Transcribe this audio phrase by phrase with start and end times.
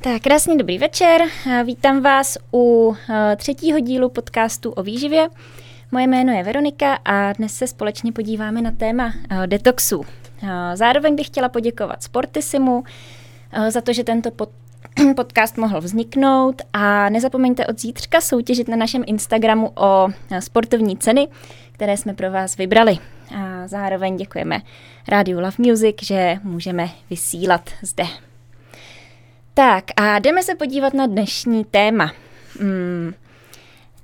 [0.00, 1.20] Tak, krásný dobrý večer.
[1.64, 2.96] Vítám vás u
[3.36, 5.28] třetího dílu podcastu o výživě.
[5.92, 9.12] Moje jméno je Veronika a dnes se společně podíváme na téma
[9.46, 10.04] detoxu.
[10.74, 12.84] Zároveň bych chtěla poděkovat Sportisimu
[13.68, 14.50] za to, že tento pod
[15.16, 20.08] podcast mohl vzniknout a nezapomeňte od zítřka soutěžit na našem Instagramu o
[20.38, 21.28] sportovní ceny,
[21.72, 22.98] které jsme pro vás vybrali.
[23.36, 24.60] A zároveň děkujeme
[25.08, 28.27] Radio Love Music, že můžeme vysílat zde.
[29.58, 32.12] Tak a jdeme se podívat na dnešní téma.
[32.60, 33.14] Hmm.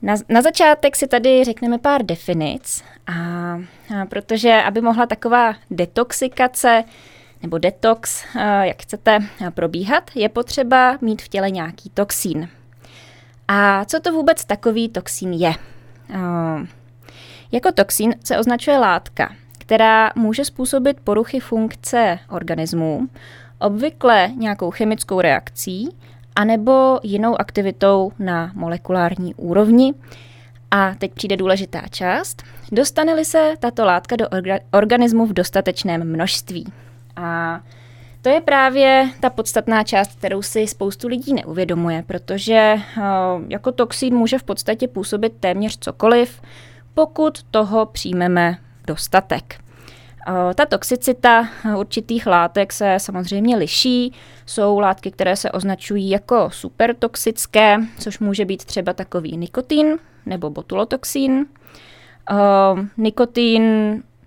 [0.02, 6.84] Na, na začátek si tady řekneme pár definic, a, a protože aby mohla taková detoxikace
[7.42, 8.24] nebo detox,
[8.62, 9.18] jak chcete
[9.50, 12.48] probíhat, je potřeba mít v těle nějaký toxín.
[13.48, 15.54] A co to vůbec takový toxín je?
[17.52, 23.08] Jako toxín se označuje látka, která může způsobit poruchy funkce organismů,
[23.58, 25.88] obvykle nějakou chemickou reakcí
[26.36, 29.94] anebo jinou aktivitou na molekulární úrovni.
[30.70, 32.42] A teď přijde důležitá část.
[32.72, 36.72] Dostane-li se tato látka do orga- organismu v dostatečném množství.
[37.16, 37.60] A
[38.22, 43.02] to je právě ta podstatná část, kterou si spoustu lidí neuvědomuje, protože uh,
[43.48, 46.42] jako toxín může v podstatě působit téměř cokoliv,
[46.94, 49.63] pokud toho přijmeme dostatek.
[50.54, 54.12] Ta toxicita určitých látek se samozřejmě liší.
[54.46, 61.46] Jsou látky, které se označují jako supertoxické, což může být třeba takový nikotin nebo botulotoxin.
[62.96, 63.62] Nikotin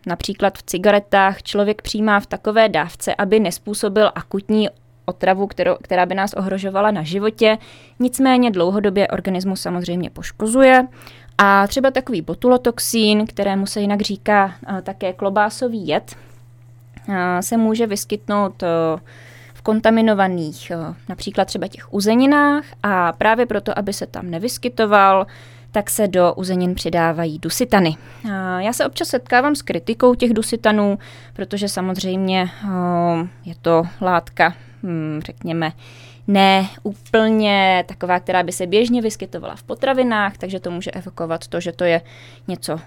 [0.06, 4.70] například v cigaretách člověk přijímá v takové dávce, aby nespůsobil akutní
[5.08, 7.58] otravu, kterou, která by nás ohrožovala na životě.
[8.00, 10.88] Nicméně dlouhodobě organismus samozřejmě poškozuje
[11.38, 16.16] a třeba takový botulotoxín, kterému se jinak říká uh, také klobásový jed,
[17.08, 19.00] uh, se může vyskytnout uh,
[19.54, 20.72] v kontaminovaných
[21.10, 25.28] například třeba těch uzeninách a právě proto, aby se tam nevyskytoval,
[25.72, 27.96] tak se do uzenin přidávají dusitany.
[28.60, 31.00] Já se občas setkávám s kritikou těch dusitanů,
[31.34, 32.50] protože samozřejmě
[33.46, 34.54] je to látka,
[34.87, 35.71] hm, řekněme,
[36.27, 41.59] ne úplně taková, která by se běžně vyskytovala v potravinách, takže to může evokovat to,
[41.59, 42.02] že to je
[42.48, 42.80] něco uh,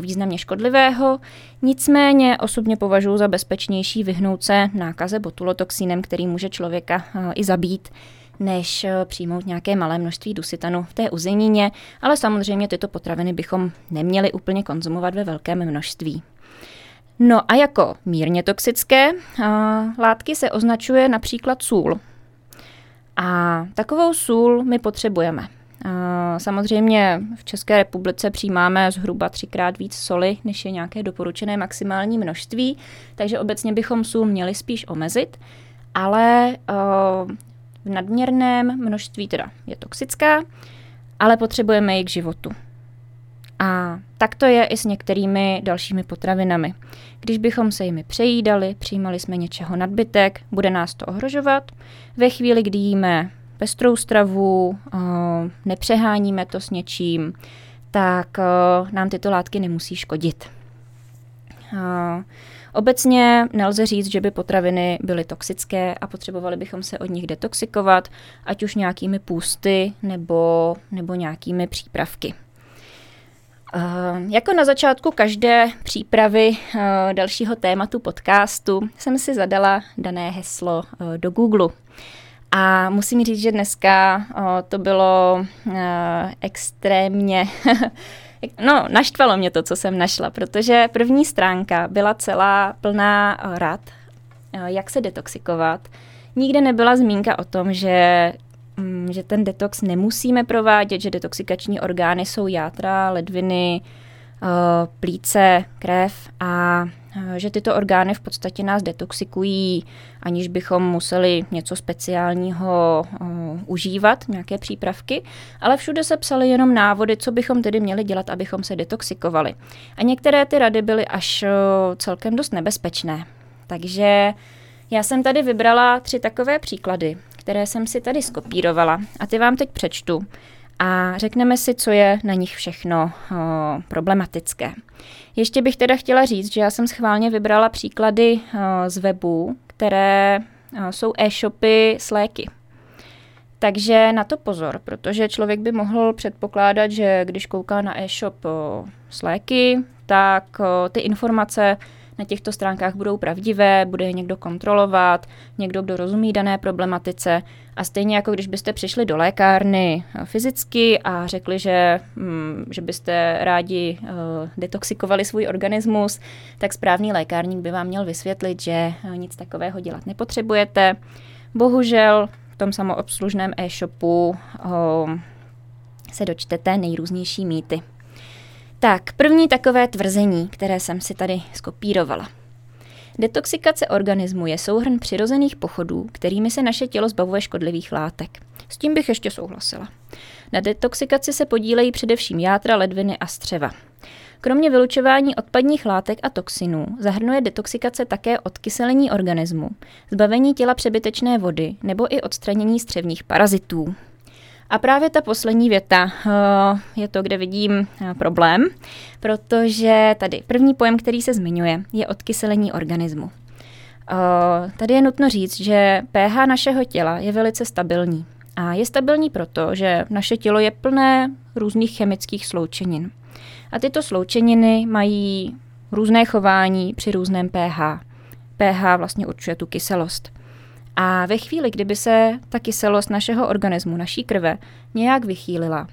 [0.00, 1.18] významně škodlivého.
[1.62, 7.88] Nicméně osobně považuji za bezpečnější vyhnout se nákaze botulotoxínem, který může člověka uh, i zabít,
[8.40, 11.70] než uh, přijmout nějaké malé množství dusitanu v té uzenině,
[12.02, 16.22] ale samozřejmě tyto potraviny bychom neměli úplně konzumovat ve velkém množství.
[17.18, 19.10] No a jako mírně toxické
[19.98, 22.00] látky se označuje například sůl.
[23.16, 25.48] A takovou sůl my potřebujeme.
[26.38, 32.78] Samozřejmě v České republice přijímáme zhruba třikrát víc soli, než je nějaké doporučené maximální množství,
[33.14, 35.36] takže obecně bychom sůl měli spíš omezit,
[35.94, 36.56] ale
[37.84, 40.42] v nadměrném množství teda je toxická,
[41.18, 42.50] ale potřebujeme ji k životu.
[43.58, 46.74] A tak to je i s některými dalšími potravinami.
[47.20, 51.72] Když bychom se jimi přejídali, přijímali jsme něčeho nadbytek, bude nás to ohrožovat.
[52.16, 54.78] Ve chvíli, kdy jíme pestrou stravu,
[55.64, 57.32] nepřeháníme to s něčím,
[57.90, 58.38] tak
[58.92, 60.44] nám tyto látky nemusí škodit.
[62.72, 68.08] Obecně nelze říct, že by potraviny byly toxické a potřebovali bychom se od nich detoxikovat,
[68.44, 72.34] ať už nějakými půsty nebo, nebo nějakými přípravky.
[73.74, 76.80] Uh, jako na začátku každé přípravy uh,
[77.12, 81.68] dalšího tématu podcastu jsem si zadala dané heslo uh, do Google.
[82.50, 84.26] A musím říct, že dneska
[84.68, 85.44] to bylo
[86.40, 87.48] extrémně
[88.64, 93.80] No, naštvalo mě to, co jsem našla, protože první stránka byla celá plná rad,
[94.66, 95.88] jak se detoxikovat.
[96.36, 98.32] Nikde nebyla zmínka o tom, že
[99.10, 103.80] že ten detox nemusíme provádět, že detoxikační orgány jsou játra, ledviny,
[104.42, 104.46] eh,
[105.00, 106.84] plíce, krev a
[107.16, 109.84] eh, že tyto orgány v podstatě nás detoxikují,
[110.22, 113.28] aniž bychom museli něco speciálního uh,
[113.66, 115.22] užívat, nějaké přípravky,
[115.60, 119.54] ale všude se psaly jenom návody, co bychom tedy měli dělat, abychom se detoxikovali.
[119.96, 121.44] A některé ty rady byly až
[121.96, 123.24] celkem dost nebezpečné.
[123.66, 124.34] Takže
[124.90, 127.16] já jsem tady vybrala tři takové příklady,
[127.48, 130.26] které jsem si tady skopírovala a ty vám teď přečtu
[130.78, 133.12] a řekneme si, co je na nich všechno o,
[133.88, 134.72] problematické.
[135.36, 140.38] Ještě bych teda chtěla říct, že já jsem schválně vybrala příklady o, z webu, které
[140.88, 142.50] o, jsou e-shopy s léky.
[143.58, 148.46] Takže na to pozor, protože člověk by mohl předpokládat, že když kouká na e-shop
[149.10, 150.60] s léky, tak
[150.92, 151.76] ty informace
[152.18, 155.26] na těchto stránkách budou pravdivé, bude je někdo kontrolovat,
[155.58, 157.42] někdo, kdo rozumí dané problematice.
[157.76, 162.80] A stejně jako když byste přišli do lékárny eh, fyzicky a řekli, že, hm, že
[162.80, 164.08] byste rádi uh,
[164.56, 166.20] detoxikovali svůj organismus,
[166.58, 170.96] tak správný lékárník by vám měl vysvětlit, že nic takového dělat nepotřebujete.
[171.54, 175.10] Bohužel v tom samoobslužném e-shopu uh,
[176.12, 177.82] se dočtete nejrůznější mýty.
[178.80, 182.28] Tak, první takové tvrzení, které jsem si tady skopírovala.
[183.18, 188.38] Detoxikace organismu je souhrn přirozených pochodů, kterými se naše tělo zbavuje škodlivých látek.
[188.68, 189.88] S tím bych ještě souhlasila.
[190.52, 193.70] Na detoxikaci se podílejí především játra, ledviny a střeva.
[194.40, 199.70] Kromě vylučování odpadních látek a toxinů zahrnuje detoxikace také odkyselení organismu,
[200.10, 203.94] zbavení těla přebytečné vody nebo i odstranění střevních parazitů.
[204.70, 208.64] A právě ta poslední věta eh, je to, kde vidím eh, problém,
[209.20, 213.30] protože tady první pojem, který se zmiňuje, je odkyselení organismu.
[214.10, 218.24] Eh, tady je nutno říct, že pH našeho těla je velice stabilní.
[218.56, 223.10] A je stabilní proto, že naše tělo je plné různých chemických sloučenin.
[223.72, 225.56] A tyto sloučeniny mají
[225.92, 227.80] různé chování při různém pH.
[228.56, 230.37] pH vlastně určuje tu kyselost.
[231.00, 234.58] A ve chvíli, kdyby se ta kyselost našeho organismu, naší krve,
[234.94, 235.88] nějak vychýlila,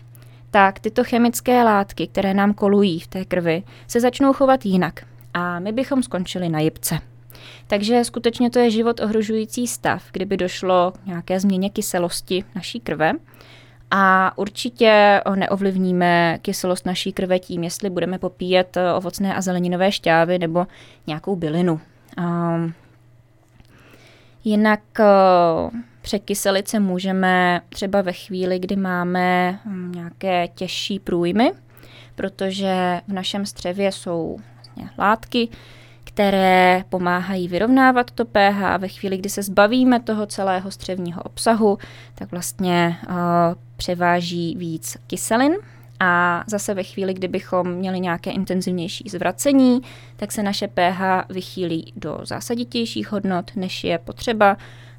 [0.51, 5.05] tak tyto chemické látky, které nám kolují v té krvi, se začnou chovat jinak.
[5.33, 6.99] A my bychom skončili na jibce.
[7.67, 13.13] Takže skutečně to je život ohrožující stav, kdyby došlo k nějaké změně kyselosti naší krve.
[13.91, 20.67] A určitě neovlivníme kyselost naší krve tím, jestli budeme popíjet ovocné a zeleninové šťávy nebo
[21.07, 21.79] nějakou bylinu.
[22.17, 22.73] Um,
[24.45, 25.05] Jinak eh,
[26.01, 31.51] překyselit se můžeme třeba ve chvíli, kdy máme hm, nějaké těžší průjmy,
[32.15, 35.49] protože v našem střevě jsou vlastně látky,
[36.03, 41.77] které pomáhají vyrovnávat to pH a ve chvíli, kdy se zbavíme toho celého střevního obsahu,
[42.15, 43.15] tak vlastně uh,
[43.77, 45.53] převáží víc kyselin
[45.99, 49.81] a zase ve chvíli, kdybychom měli nějaké intenzivnější zvracení,
[50.15, 54.57] tak se naše pH vychýlí do zásaditějších hodnot, než je potřeba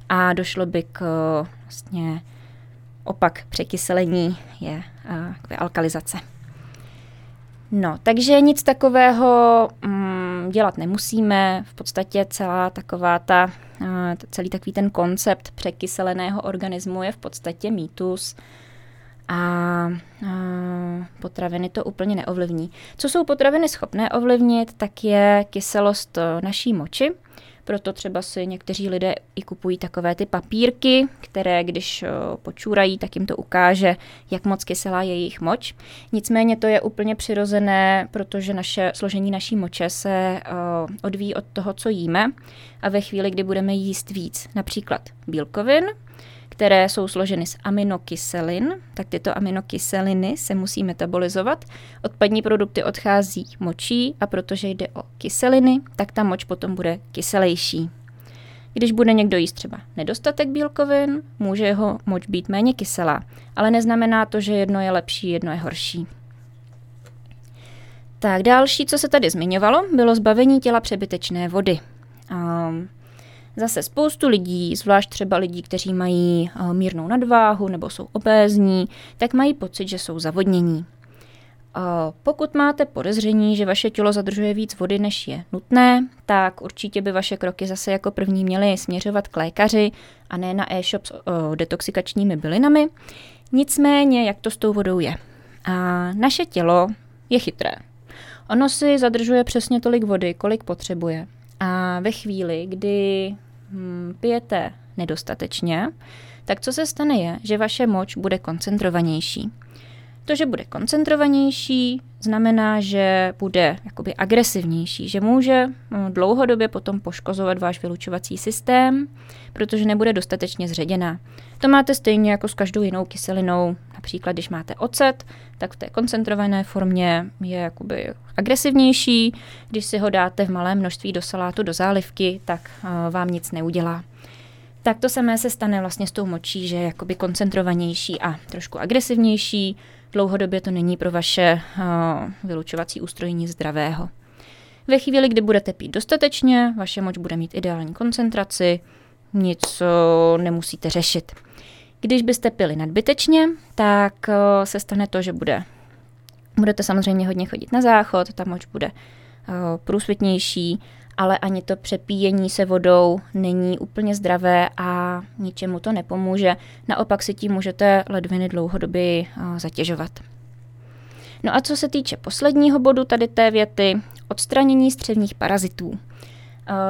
[0.09, 1.01] a došlo by k
[1.63, 2.21] vlastně
[3.03, 4.83] opak překyselení je
[5.41, 6.17] k alkalizace.
[7.71, 11.63] No, takže nic takového mm, dělat nemusíme.
[11.67, 13.51] V podstatě celá taková ta,
[14.31, 18.41] celý takový ten koncept překyseleného organismu je v podstatě mýtus a,
[19.27, 19.89] a
[21.19, 22.71] potraviny to úplně neovlivní.
[22.97, 27.11] Co jsou potraviny schopné ovlivnit, tak je kyselost e, naší moči.
[27.63, 32.07] Proto třeba si někteří lidé i kupují takové ty papírky, které když e,
[32.41, 33.95] počůrají, tak jim to ukáže,
[34.31, 35.75] jak moc kyselá je jejich moč.
[36.11, 41.73] Nicméně to je úplně přirozené, protože naše složení naší moče se uh, odvíjí od toho,
[41.73, 42.31] co jíme.
[42.81, 45.85] A ve chvíli, kdy budeme jíst víc, například bílkovin,
[46.57, 51.65] které jsou složeny z aminokyselin, tak tyto aminokyseliny se musí metabolizovat.
[52.03, 57.89] Odpadní produkty odchází močí a protože jde o kyseliny, tak ta moč potom bude kyselější.
[58.73, 63.23] Když bude někdo jíst třeba nedostatek bílkovin, může jeho moč být méně kyselá,
[63.55, 66.07] ale neznamená to, že jedno je lepší, jedno je horší.
[68.19, 71.79] Tak další, co se tady zmiňovalo, bylo zbavení těla přebytečné vody.
[72.31, 72.89] Um,
[73.59, 78.85] Zase spoustu lidí, zvlášť třeba lidí, kteří mají eh, mírnou nadváhu nebo jsou obézní,
[79.17, 80.85] tak mají pocit, že jsou zavodnění.
[81.77, 81.81] Eh,
[82.23, 87.11] pokud máte podezření, že vaše tělo zadržuje víc vody, než je nutné, tak určitě by
[87.11, 89.91] vaše kroky zase jako první měly směřovat k lékaři
[90.29, 92.87] a ne na e-shop s eh, detoxikačními bylinami.
[93.51, 95.15] Nicméně, jak to s tou vodou je?
[95.65, 95.73] A
[96.13, 96.87] naše tělo
[97.29, 97.71] je chytré.
[98.49, 101.27] Ono si zadržuje přesně tolik vody, kolik potřebuje.
[101.59, 103.35] A ve chvíli, kdy
[103.71, 105.87] hmm, pijete nedostatečně,
[106.45, 109.51] tak co se stane je, že vaše moč bude koncentrovanější.
[110.25, 117.59] To, že bude koncentrovanější, znamená, že bude jakoby agresivnější, že může no, dlouhodobě potom poškozovat
[117.59, 119.07] váš vylučovací systém,
[119.53, 121.19] protože nebude dostatečně zředěná.
[121.57, 123.75] To máte stejně jako s každou jinou kyselinou.
[123.97, 125.25] Například, když máte ocet,
[125.57, 129.33] tak v té koncentrované formě je jakoby agresivnější.
[129.67, 133.51] Když si ho dáte v malém množství do salátu, do zálivky, tak uh, vám nic
[133.51, 134.03] neudělá.
[134.83, 138.79] Tak to samé se stane vlastně s tou močí, že je jakoby koncentrovanější a trošku
[138.79, 139.77] agresivnější.
[140.11, 144.09] Dlouhodobě to není pro vaše uh, vylučovací ústrojí nic zdravého.
[144.87, 148.79] Ve chvíli, kdy budete pít dostatečně, vaše moč bude mít ideální koncentraci,
[149.33, 151.31] nic uh, nemusíte řešit.
[152.01, 155.63] Když byste pili nadbytečně, tak uh, se stane to, že bude,
[156.57, 158.93] budete samozřejmě hodně chodit na záchod, ta moč bude uh,
[159.83, 160.79] průsvětnější
[161.17, 166.55] ale ani to přepíjení se vodou není úplně zdravé a ničemu to nepomůže.
[166.87, 169.23] Naopak si tím můžete ledviny dlouhodobě
[169.57, 170.11] zatěžovat.
[171.43, 175.99] No a co se týče posledního bodu tady té věty, odstranění střevních parazitů.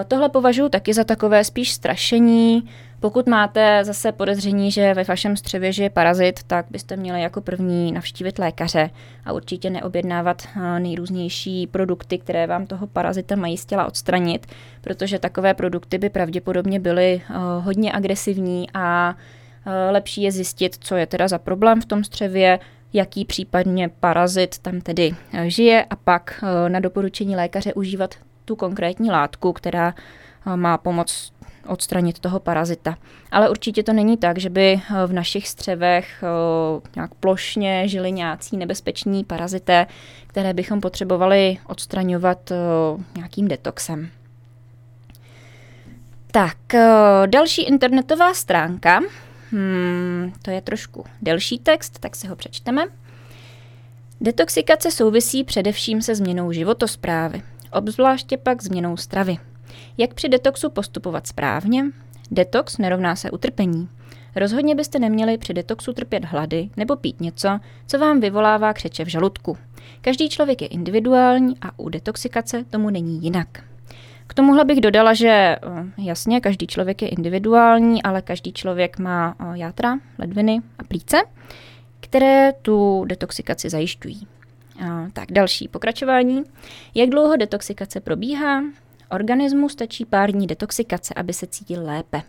[0.08, 2.70] Tohle považuji taky za takové spíš strašení.
[3.00, 7.92] Pokud máte zase podezření, že ve vašem střevě žije parazit, tak byste měli jako první
[7.92, 8.89] navštívit lékaře
[9.25, 10.48] a určitě neobjednávat
[10.80, 14.46] nejrůznější produkty, které vám toho parazita mají z těla odstranit,
[14.82, 17.22] protože takové produkty by pravděpodobně byly
[17.60, 19.16] hodně agresivní a
[19.92, 22.60] lepší je zjistit, co je teda za problém v tom střevě,
[22.94, 25.12] jaký případně parazit tam tedy
[25.44, 29.94] žije a pak na doporučení lékaře užívat tu konkrétní látku, která
[30.56, 31.32] má pomoc
[31.68, 32.98] odstranit toho parazita.
[33.32, 36.24] Ale určitě to není tak, že by v našich střevech
[36.96, 39.88] nějak plošně žili nějací nebezpeční parazité,
[40.28, 42.52] které bychom potřebovali odstraňovat
[43.16, 44.10] nějakým detoxem.
[46.32, 46.58] Tak,
[47.26, 49.00] další internetová stránka,
[49.52, 52.84] hmm, to je trošku delší text, tak si ho přečteme.
[54.22, 59.38] Detoxikace souvisí především se změnou životosprávy, obzvláště pak změnou stravy.
[59.98, 61.86] Jak při detoxu postupovat správně?
[62.32, 63.90] Detox nerovná se utrpení.
[64.36, 69.08] Rozhodně byste neměli při detoxu trpět hlady nebo pít něco, co vám vyvolává křeče v
[69.08, 69.58] žaludku.
[70.02, 73.64] Každý člověk je individuální a u detoxikace tomu není jinak.
[74.28, 75.58] K tomuhle bych dodala, že eh,
[75.98, 81.18] jasně, každý člověk je individuální, ale každý člověk má eh, játra, ledviny a plíce,
[82.00, 84.28] které tu detoxikaci zajišťují.
[85.14, 86.44] Tak další pokračování.
[86.96, 88.62] Jak dlouho detoxikace probíhá?
[89.10, 92.22] Organismu stačí pár dní detoxikace, aby se cítil lépe.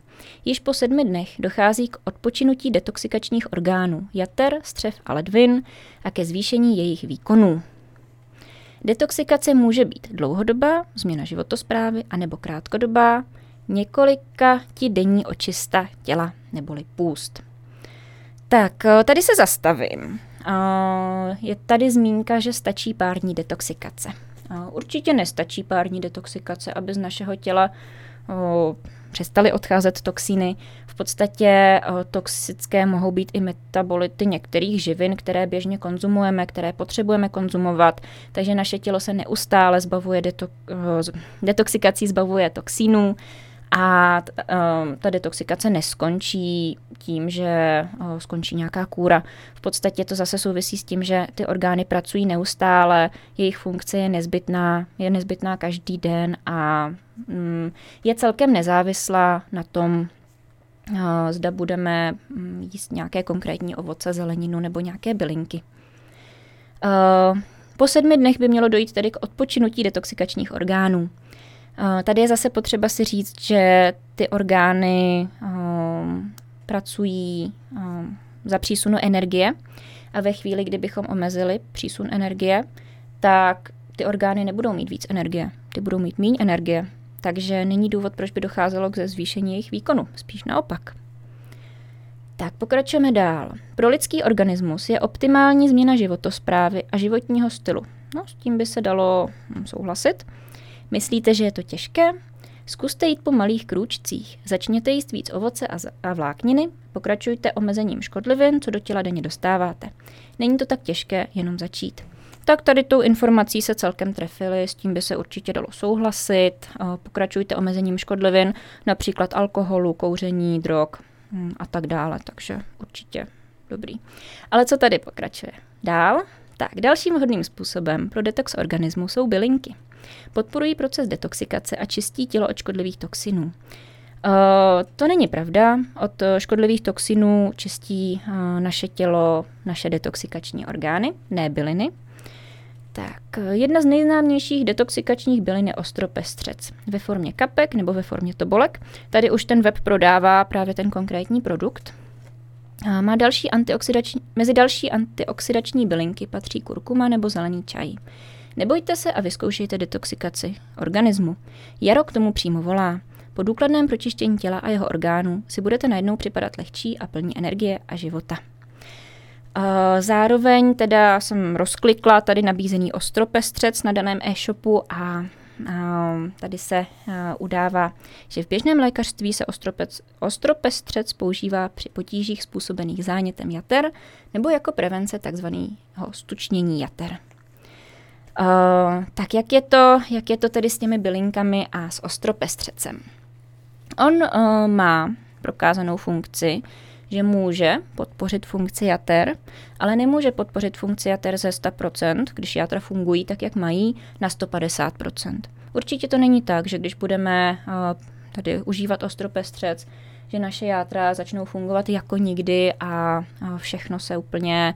[0.45, 5.63] Již po sedmi dnech dochází k odpočinutí detoxikačních orgánů, jater, střev a ledvin
[6.05, 7.63] a ke zvýšení jejich výkonů.
[8.85, 13.25] Detoxikace může být dlouhodobá, změna životosprávy, anebo krátkodobá,
[13.69, 17.43] několika ti denní očista těla neboli půst.
[18.49, 18.73] Tak,
[19.05, 20.21] tady se zastavím.
[21.41, 24.09] Je tady zmínka, že stačí pár dní detoxikace.
[24.71, 27.71] Určitě nestačí pár dní detoxikace, aby z našeho těla
[29.11, 30.57] přestaly odcházet toxíny.
[30.87, 38.01] V podstatě toxické mohou být i metabolity některých živin, které běžně konzumujeme, které potřebujeme konzumovat,
[38.33, 40.49] takže naše tělo se neustále zbavuje deto-
[41.43, 43.17] detoxikací, zbavuje toxínů
[43.71, 47.85] a ehm, ta detoxikace neskončí tím, že
[48.19, 49.23] skončí nějaká kůra.
[49.55, 54.09] V podstatě to zase souvisí s tím, že ty orgány pracují neustále, jejich funkce je
[54.09, 56.89] nezbytná, je nezbytná každý den a
[57.27, 57.73] mm,
[58.05, 60.09] je celkem nezávislá na tom,
[61.31, 65.63] zda budeme mm, jíst nějaké konkrétní ovoce, zeleninu nebo nějaké bylinky.
[67.77, 71.11] Po sedmi dnech by mělo dojít tedy k odpočinutí detoxikačních orgánů.
[72.05, 76.35] Tady je zase potřeba si říct, že ty orgány um,
[76.67, 79.53] pracují um, za přísunu energie
[80.13, 82.65] a ve chvíli, kdybychom omezili přísun energie,
[83.21, 86.87] tak ty orgány nebudou mít víc energie, ty budou mít méně energie.
[87.21, 90.95] Takže není důvod, proč by docházelo k zvýšení jejich výkonu, spíš naopak.
[92.37, 93.53] Tak pokračujeme dál.
[93.75, 97.83] Pro lidský organismus je optimální změna životosprávy a životního stylu.
[98.15, 100.25] No, s tím by se dalo hm, souhlasit.
[100.91, 102.11] Myslíte, že je to těžké?
[102.67, 104.39] Zkuste jít po malých krůčcích.
[104.45, 109.91] Začněte jíst víc ovoce a, a vlákniny, pokračujte omezením škodlivin, co do těla denně dostáváte.
[110.39, 112.01] Není to tak těžké jenom začít.
[112.45, 116.53] Tak tady tou informací se celkem trefili, s tím by se určitě dalo souhlasit.
[117.03, 118.55] Pokračujte omezením škodlivin,
[118.87, 120.89] například alkoholu, kouření, drog
[121.33, 123.27] hm, a tak dále, takže určitě
[123.71, 123.95] dobrý.
[124.51, 125.53] Ale co tady pokračuje?
[125.85, 126.23] Dál?
[126.59, 129.75] Tak, dalším vhodným způsobem pro detox organismu jsou bylinky.
[130.33, 133.43] Podporují proces detoxikace a čistí tělo od škodlivých toxinů.
[133.43, 133.53] Uh,
[134.97, 135.79] to není pravda.
[136.01, 141.91] Od škodlivých toxinů čistí uh, naše tělo naše detoxikační orgány, ne byliny.
[142.93, 148.81] Tak, jedna z nejznámějších detoxikačních bylin je ostropestřec ve formě kapek nebo ve formě tobolek.
[149.11, 151.95] Tady už ten web prodává právě ten konkrétní produkt.
[152.87, 157.93] A má další antioxidační, mezi další antioxidační bylinky patří kurkuma nebo zelený čaj.
[158.57, 161.37] Nebojte se a vyzkoušejte detoxikaci organismu.
[161.81, 163.01] Jaro k tomu přímo volá.
[163.35, 167.79] Po důkladném pročištění těla a jeho orgánů si budete najednou připadat lehčí a plní energie
[167.89, 168.37] a života.
[170.01, 175.25] Zároveň teda jsem rozklikla tady nabízený ostropestřec na daném e-shopu a
[176.41, 176.87] tady se
[177.39, 177.93] udává,
[178.29, 183.91] že v běžném lékařství se ostropec, ostropestřec používá při potížích způsobených zánětem jater
[184.35, 185.47] nebo jako prevence tzv.
[186.11, 187.19] stučnění jater.
[188.41, 193.01] Uh, tak jak je, to, jak je to tedy s těmi bylinkami a s ostropestřecem?
[194.07, 196.63] On uh, má prokázanou funkci,
[197.11, 199.37] že může podpořit funkci jater,
[199.79, 205.41] ale nemůže podpořit funkci jater ze 100%, když játra fungují tak, jak mají, na 150%.
[205.73, 209.87] Určitě to není tak, že když budeme uh, tady užívat ostropestřec,
[210.29, 213.25] že naše játra začnou fungovat jako nikdy a
[213.57, 214.75] všechno se úplně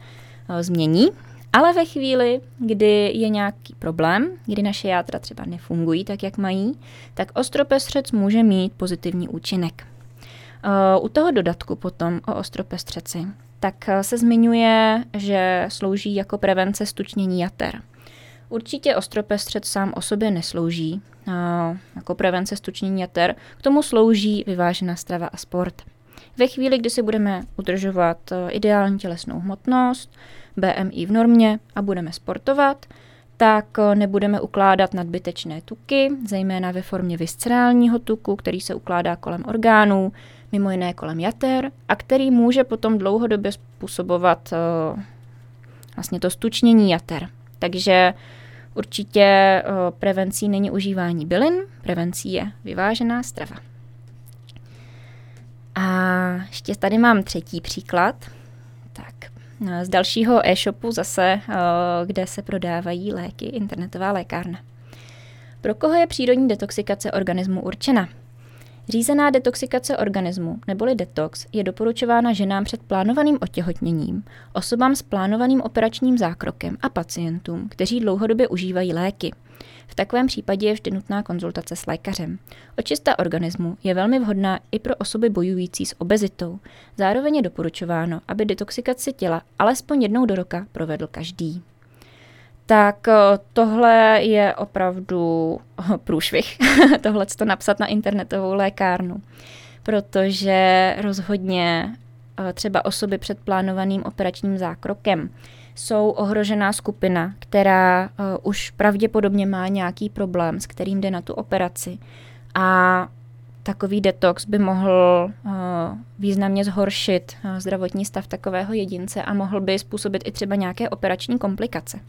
[0.61, 1.09] změní.
[1.53, 6.79] Ale ve chvíli, kdy je nějaký problém, kdy naše játra třeba nefungují tak, jak mají,
[7.15, 9.87] tak ostropestřec může mít pozitivní účinek.
[11.01, 13.27] U toho dodatku potom o ostropestřeci,
[13.61, 17.83] tak se zmiňuje, že slouží jako prevence stučnění jater.
[18.49, 21.03] Určitě ostropestřec sám o sobě neslouží
[21.97, 25.83] jako prevence stučnění jater, k tomu slouží vyvážená strava a sport.
[26.37, 28.19] Ve chvíli, kdy si budeme udržovat
[28.51, 30.11] ideální tělesnou hmotnost,
[30.57, 32.87] BMI v normě a budeme sportovat,
[33.37, 40.13] tak nebudeme ukládat nadbytečné tuky, zejména ve formě viscerálního tuku, který se ukládá kolem orgánů,
[40.53, 45.01] mimo jiné kolem jater, a který může potom dlouhodobě způsobovat uh,
[45.97, 47.29] vlastně to stučnění jater.
[47.59, 48.15] Takže
[48.75, 53.57] určitě uh, prevencí není užívání bylin, prevencí je vyvážená strava.
[55.75, 55.85] A
[56.33, 58.31] ještě tady mám třetí příklad.
[58.93, 59.15] Tak,
[59.83, 61.41] z dalšího e-shopu zase,
[62.07, 64.59] kde se prodávají léky, internetová lékárna.
[65.61, 68.09] Pro koho je přírodní detoxikace organismu určena?
[68.93, 76.19] Řízená detoxikace organismu, neboli detox, je doporučována ženám před plánovaným otěhotněním, osobám s plánovaným operačním
[76.19, 79.33] zákrokem a pacientům, kteří dlouhodobě užívají léky.
[79.87, 82.39] V takovém případě je vždy nutná konzultace s lékařem.
[82.79, 86.59] Očista organismu je velmi vhodná i pro osoby bojující s obezitou.
[86.97, 91.63] Zároveň je doporučováno, aby detoxikaci těla alespoň jednou do roka provedl každý
[92.73, 96.59] tak eh, tohle je opravdu eh, průšvih,
[97.01, 99.17] tohle to napsat na internetovou lékárnu,
[99.83, 101.97] protože rozhodně
[102.39, 105.31] eh, třeba osoby před plánovaným operačním zákrokem
[105.75, 108.09] jsou ohrožená skupina, která
[108.43, 111.99] už pravděpodobně má nějaký problém, s kterým jde na tu operaci.
[112.55, 113.09] A
[113.63, 115.31] takový detox by mohl
[116.19, 122.01] významně zhoršit zdravotní stav takového jedince a mohl by způsobit i třeba nějaké operační komplikace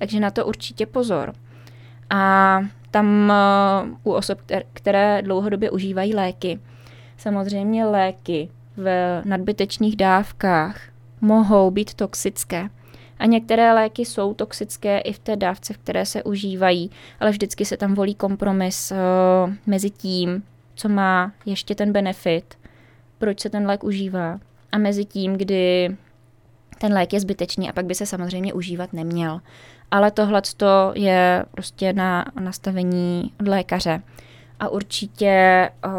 [0.00, 1.32] takže na to určitě pozor.
[2.10, 2.60] A
[2.90, 3.32] tam
[3.84, 4.38] uh, u osob,
[4.72, 6.58] které dlouhodobě užívají léky,
[7.16, 8.86] samozřejmě léky v
[9.24, 10.80] nadbytečných dávkách
[11.20, 12.68] mohou být toxické.
[13.18, 17.64] A některé léky jsou toxické i v té dávce, v které se užívají, ale vždycky
[17.64, 20.42] se tam volí kompromis uh, mezi tím,
[20.74, 22.58] co má ještě ten benefit,
[23.18, 24.38] proč se ten lék užívá,
[24.72, 25.96] a mezi tím, kdy
[26.80, 29.40] ten lék je zbytečný a pak by se samozřejmě užívat neměl
[29.90, 30.42] ale tohle
[30.94, 34.02] je prostě na nastavení od lékaře.
[34.60, 35.90] A určitě o,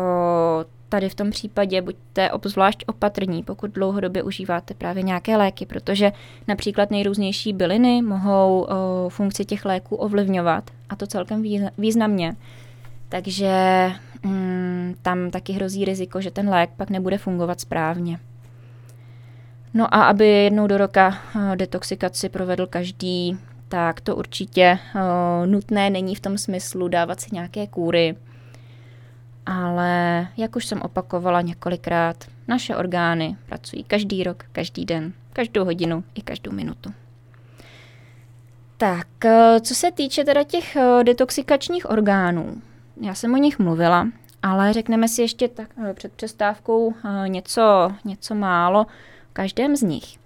[0.90, 6.12] tady v tom případě buďte obzvlášť opatrní, pokud dlouhodobě užíváte právě nějaké léky, protože
[6.48, 11.44] například nejrůznější byliny mohou o, funkci těch léků ovlivňovat a to celkem
[11.78, 12.36] významně.
[13.10, 13.52] Takže
[14.24, 18.20] mm, tam taky hrozí riziko, že ten lék pak nebude fungovat správně.
[19.74, 21.18] No a aby jednou do roka
[21.56, 27.68] detoxikaci provedl každý, tak to určitě uh, nutné není v tom smyslu dávat si nějaké
[27.68, 28.16] kůry.
[29.46, 32.16] Ale jak už jsem opakovala několikrát,
[32.48, 36.94] naše orgány pracují každý rok, každý den, každou hodinu i každou minutu.
[38.78, 42.62] Tak, uh, co se týče teda těch detoxikačních orgánů,
[43.02, 44.08] já jsem o nich mluvila,
[44.44, 46.94] ale řekneme si ještě tak, před přestávkou
[47.28, 48.86] něco, něco málo
[49.34, 50.18] každém z nich.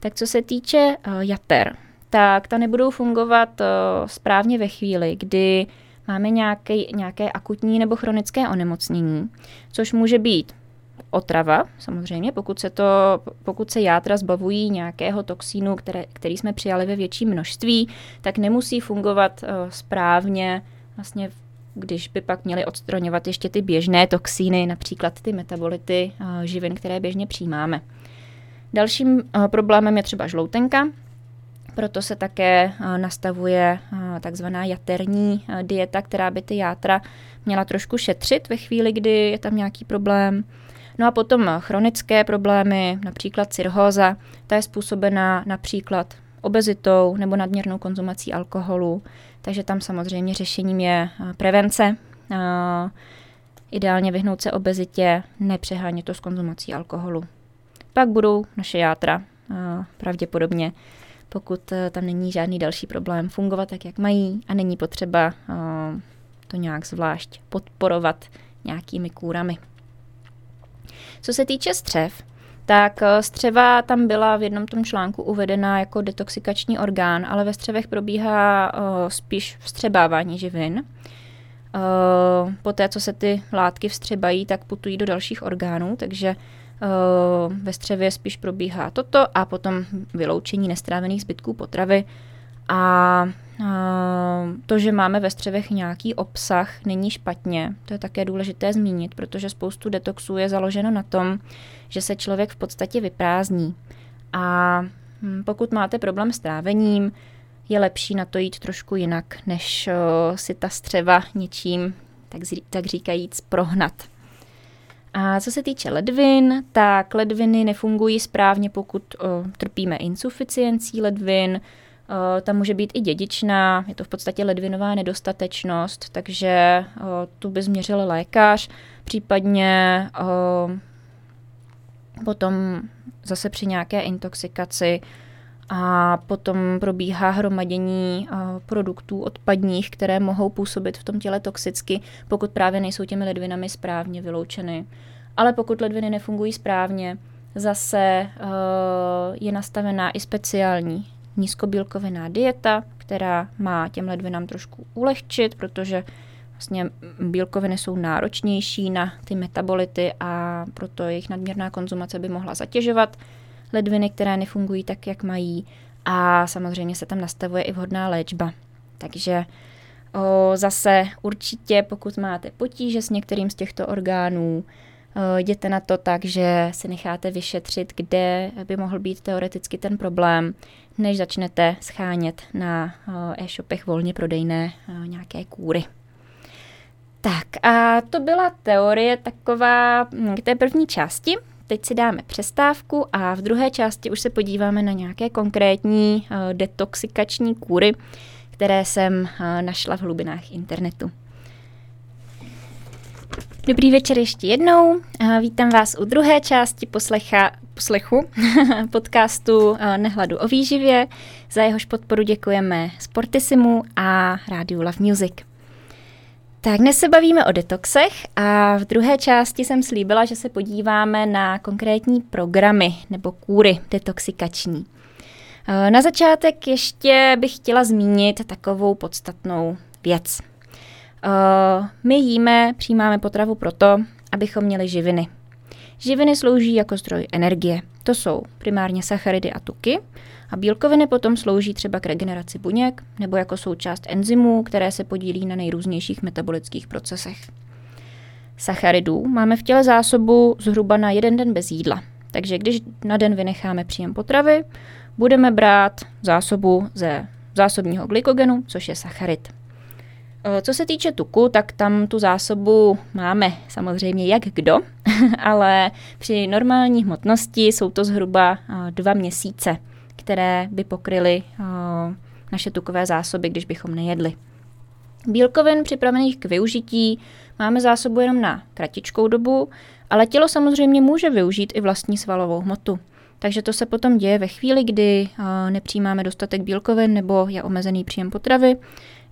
[0.00, 1.76] Tak co se týče jater,
[2.10, 3.66] tak ta nebudou fungovat uh,
[4.06, 5.66] správně ve chvíli, kdy
[6.08, 9.30] máme nějaké, nějaké akutní nebo chronické onemocnění,
[9.72, 10.52] což může být
[11.10, 12.84] otrava, samozřejmě, pokud se, to,
[13.42, 17.88] pokud se játra zbavují nějakého toxínu, které, který jsme přijali ve větším množství,
[18.20, 20.62] tak nemusí fungovat uh, správně,
[20.96, 21.30] vlastně
[21.74, 26.12] když by pak měli odstraňovat ještě ty běžné toxíny, například ty metabolity
[26.44, 27.80] živin, které běžně přijímáme.
[28.72, 30.86] Dalším uh, problémem je třeba žloutenka,
[31.74, 37.00] proto se také eh, nastavuje eh, takzvaná jaterní eh, dieta, která by ty játra
[37.46, 40.44] měla trošku šetřit ve chvíli, kdy je tam nějaký problém.
[40.98, 48.32] No a potom chronické problémy, například cirhóza, ta je způsobená například obezitou nebo nadměrnou konzumací
[48.32, 49.02] alkoholu,
[49.42, 51.96] takže tam samozřejmě řešením je prevence,
[53.70, 57.24] ideálně vyhnout se obezitě, nepřehánět to s konzumací alkoholu.
[58.00, 59.22] Pak budou naše játra
[59.96, 60.72] pravděpodobně
[61.28, 65.32] pokud eh, tam není žádný další problém fungovat tak, jak mají a není potřeba
[66.46, 68.24] to nějak zvlášť podporovat
[68.64, 69.58] nějakými kůrami.
[71.20, 72.22] Co se týče střev,
[72.66, 77.88] tak střeva tam byla v jednom tom článku uvedena jako detoxikační orgán, ale ve střevech
[77.88, 78.72] probíhá
[79.08, 80.84] spíš vstřebávání živin.
[82.62, 86.36] Poté, co se ty látky vstřebají, tak putují do dalších orgánů, takže
[87.48, 92.04] ve střevě spíš probíhá toto a potom vyloučení nestrávených zbytků potravy.
[92.68, 93.24] A
[93.60, 93.66] uh,
[94.66, 97.74] to, že máme ve střevech nějaký obsah, není špatně.
[97.84, 101.38] To je také důležité zmínit, protože spoustu detoxů je založeno na tom,
[101.88, 103.74] že se člověk v podstatě vyprázdní.
[104.32, 104.80] A
[105.22, 107.12] hm, pokud máte problém s trávením,
[107.68, 111.94] je lepší na to jít trošku jinak, než uh, si ta střeva něčím,
[112.28, 113.92] tak, tak říkajíc, prohnat.
[115.14, 121.60] A co se týče ledvin, tak ledviny nefungují správně, pokud uh, trpíme insuficiencí ledvin.
[121.60, 127.06] Uh, tam může být i dědičná, je to v podstatě ledvinová nedostatečnost, takže uh,
[127.38, 128.68] tu by změřil lékař,
[129.04, 130.78] případně uh,
[132.24, 132.52] potom
[133.24, 135.00] zase při nějaké intoxikaci
[135.72, 138.28] a potom probíhá hromadění
[138.66, 144.22] produktů odpadních, které mohou působit v tom těle toxicky, pokud právě nejsou těmi ledvinami správně
[144.22, 144.84] vyloučeny.
[145.36, 147.18] Ale pokud ledviny nefungují správně,
[147.54, 148.26] zase
[149.40, 151.06] je nastavená i speciální
[151.36, 156.04] nízkobílkovinná dieta, která má těm ledvinám trošku ulehčit, protože
[156.52, 163.16] vlastně bílkoviny jsou náročnější na ty metabolity a proto jejich nadměrná konzumace by mohla zatěžovat
[163.72, 165.66] ledviny, které nefungují tak, jak mají
[166.04, 168.52] a samozřejmě se tam nastavuje i vhodná léčba.
[168.98, 169.44] Takže
[170.14, 175.98] o, zase určitě, pokud máte potíže s některým z těchto orgánů, o, jděte na to
[175.98, 180.54] tak, že si necháte vyšetřit, kde by mohl být teoreticky ten problém,
[180.98, 182.94] než začnete schánět na
[183.38, 185.84] e-shopech volně prodejné o, nějaké kůry.
[187.20, 190.04] Tak a to byla teorie taková
[190.36, 191.36] k té první části.
[191.70, 196.36] Teď si dáme přestávku a v druhé části už se podíváme na nějaké konkrétní uh,
[196.52, 197.92] detoxikační kůry,
[198.50, 201.10] které jsem uh, našla v hlubinách internetu.
[203.66, 204.94] Dobrý večer ještě jednou.
[204.94, 208.28] Uh, vítám vás u druhé části poslecha, poslechu
[208.90, 211.06] podcastu Nehladu o výživě.
[211.50, 215.49] Za jehož podporu děkujeme Sportisimu a Rádiu Love Music.
[216.62, 221.26] Tak dnes se bavíme o detoxech a v druhé části jsem slíbila, že se podíváme
[221.26, 224.86] na konkrétní programy nebo kůry detoxikační.
[225.68, 230.38] Eh, na začátek ještě bych chtěla zmínit takovou podstatnou věc.
[231.24, 233.96] Eh, my jíme, přijímáme potravu proto,
[234.32, 235.28] abychom měli živiny.
[235.98, 237.80] Živiny slouží jako zdroj energie.
[238.02, 240.00] To jsou primárně sacharidy a tuky,
[240.50, 245.46] a bílkoviny potom slouží třeba k regeneraci buněk nebo jako součást enzymů, které se podílí
[245.46, 247.36] na nejrůznějších metabolických procesech.
[248.56, 252.02] Sacharidů máme v těle zásobu zhruba na jeden den bez jídla.
[252.30, 254.64] Takže když na den vynecháme příjem potravy,
[255.18, 259.59] budeme brát zásobu ze zásobního glykogenu, což je sacharid.
[260.44, 264.78] E, co se týče tuku, tak tam tu zásobu máme samozřejmě jak kdo,
[265.38, 269.76] ale při normální hmotnosti jsou to zhruba e, dva měsíce
[270.20, 271.66] které by pokryly uh,
[272.52, 274.34] naše tukové zásoby, když bychom nejedli.
[275.26, 277.18] Bílkovin připravených k využití
[277.58, 279.68] máme zásobu jenom na kratičkou dobu,
[280.10, 282.98] ale tělo samozřejmě může využít i vlastní svalovou hmotu.
[283.38, 285.28] Takže to se potom děje ve chvíli, kdy
[285.70, 288.76] nepřijímáme dostatek bílkovin nebo je omezený příjem potravy,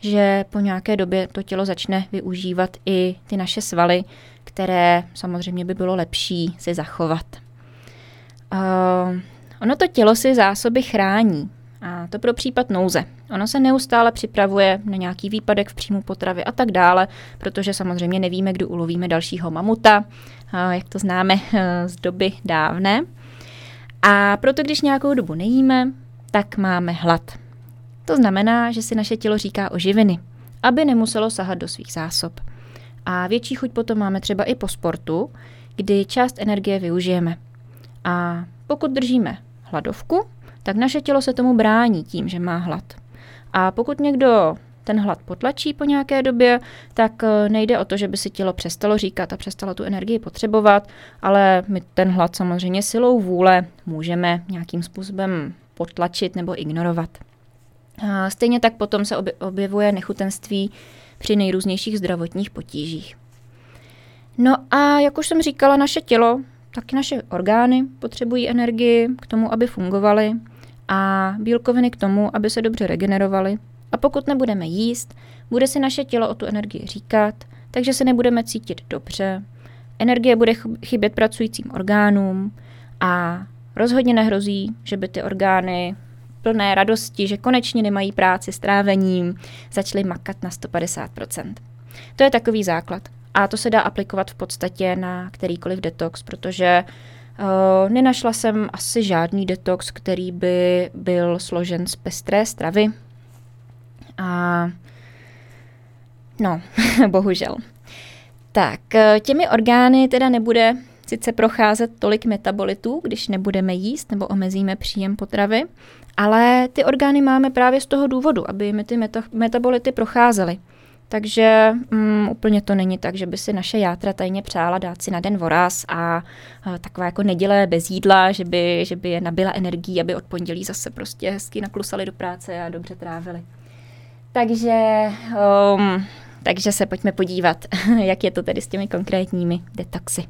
[0.00, 4.04] že po nějaké době to tělo začne využívat i ty naše svaly,
[4.44, 7.26] které samozřejmě by bylo lepší si zachovat.
[8.52, 9.18] Uh,
[9.62, 11.50] Ono to tělo si zásoby chrání.
[11.82, 13.04] A to pro případ nouze.
[13.30, 17.08] Ono se neustále připravuje na nějaký výpadek v příjmu potravy a tak dále,
[17.38, 20.04] protože samozřejmě nevíme, kdy ulovíme dalšího mamuta,
[20.70, 23.02] jak to známe eh, z doby dávné.
[24.02, 25.88] A proto, když nějakou dobu nejíme,
[26.30, 27.38] tak máme hlad.
[28.08, 30.18] To znamená, že si naše tělo říká o živiny,
[30.62, 32.40] aby nemuselo sahat do svých zásob.
[33.06, 35.30] A větší chuť potom máme třeba i po sportu,
[35.76, 37.36] kdy část energie využijeme.
[38.04, 40.24] A pokud držíme hladovku,
[40.62, 42.84] tak naše tělo se tomu brání tím, že má hlad.
[43.52, 46.60] A pokud někdo ten hlad potlačí po nějaké době,
[46.94, 50.18] tak eh, nejde o to, že by si tělo přestalo říkat a přestalo tu energii
[50.18, 50.88] potřebovat,
[51.22, 57.18] ale my ten hlad samozřejmě silou vůle můžeme nějakým způsobem potlačit nebo ignorovat.
[58.28, 60.70] Stejně tak potom se objevuje nechutenství
[61.18, 63.16] při nejrůznějších zdravotních potížích.
[64.38, 66.40] No a jak už jsem říkala, naše tělo
[66.74, 70.32] taky naše orgány potřebují energii k tomu, aby fungovaly
[70.88, 73.58] a bílkoviny k tomu, aby se dobře regenerovaly.
[73.92, 75.14] A pokud nebudeme jíst,
[75.50, 77.34] bude si naše tělo o tu energii říkat,
[77.70, 79.44] takže se nebudeme cítit dobře,
[79.98, 80.52] energie bude
[80.86, 82.52] chybět pracujícím orgánům
[83.00, 83.42] a
[83.76, 85.96] rozhodně nehrozí, že by ty orgány
[86.42, 89.34] plné radosti, že konečně nemají práci s trávením,
[89.72, 91.54] začaly makat na 150%.
[92.16, 93.02] To je takový základ.
[93.34, 96.84] A to se dá aplikovat v podstatě na kterýkoliv detox, protože
[97.38, 102.86] uh, nenašla jsem asi žádný detox, který by byl složen z pestré stravy.
[104.18, 104.70] A
[106.40, 106.60] no,
[107.08, 107.56] bohužel.
[108.52, 110.74] Tak, eh, těmi orgány teda nebude
[111.08, 115.64] sice procházet tolik metabolitů, když nebudeme jíst nebo omezíme příjem potravy,
[116.16, 120.58] ale ty orgány máme právě z toho důvodu, aby my ty meta- metabolity procházely.
[121.08, 125.10] Takže um, úplně to není tak, že by si naše játra tajně přála dát si
[125.10, 126.22] na den voraz a,
[126.62, 130.24] a taková jako neděle bez jídla, že by, že by je nabila energii, aby od
[130.24, 133.42] pondělí zase prostě hezky naklusali do práce a dobře trávili.
[134.32, 135.08] Takže,
[135.74, 136.04] um,
[136.42, 137.64] takže se pojďme podívat,
[137.98, 140.24] jak je to tedy s těmi konkrétními detoxy.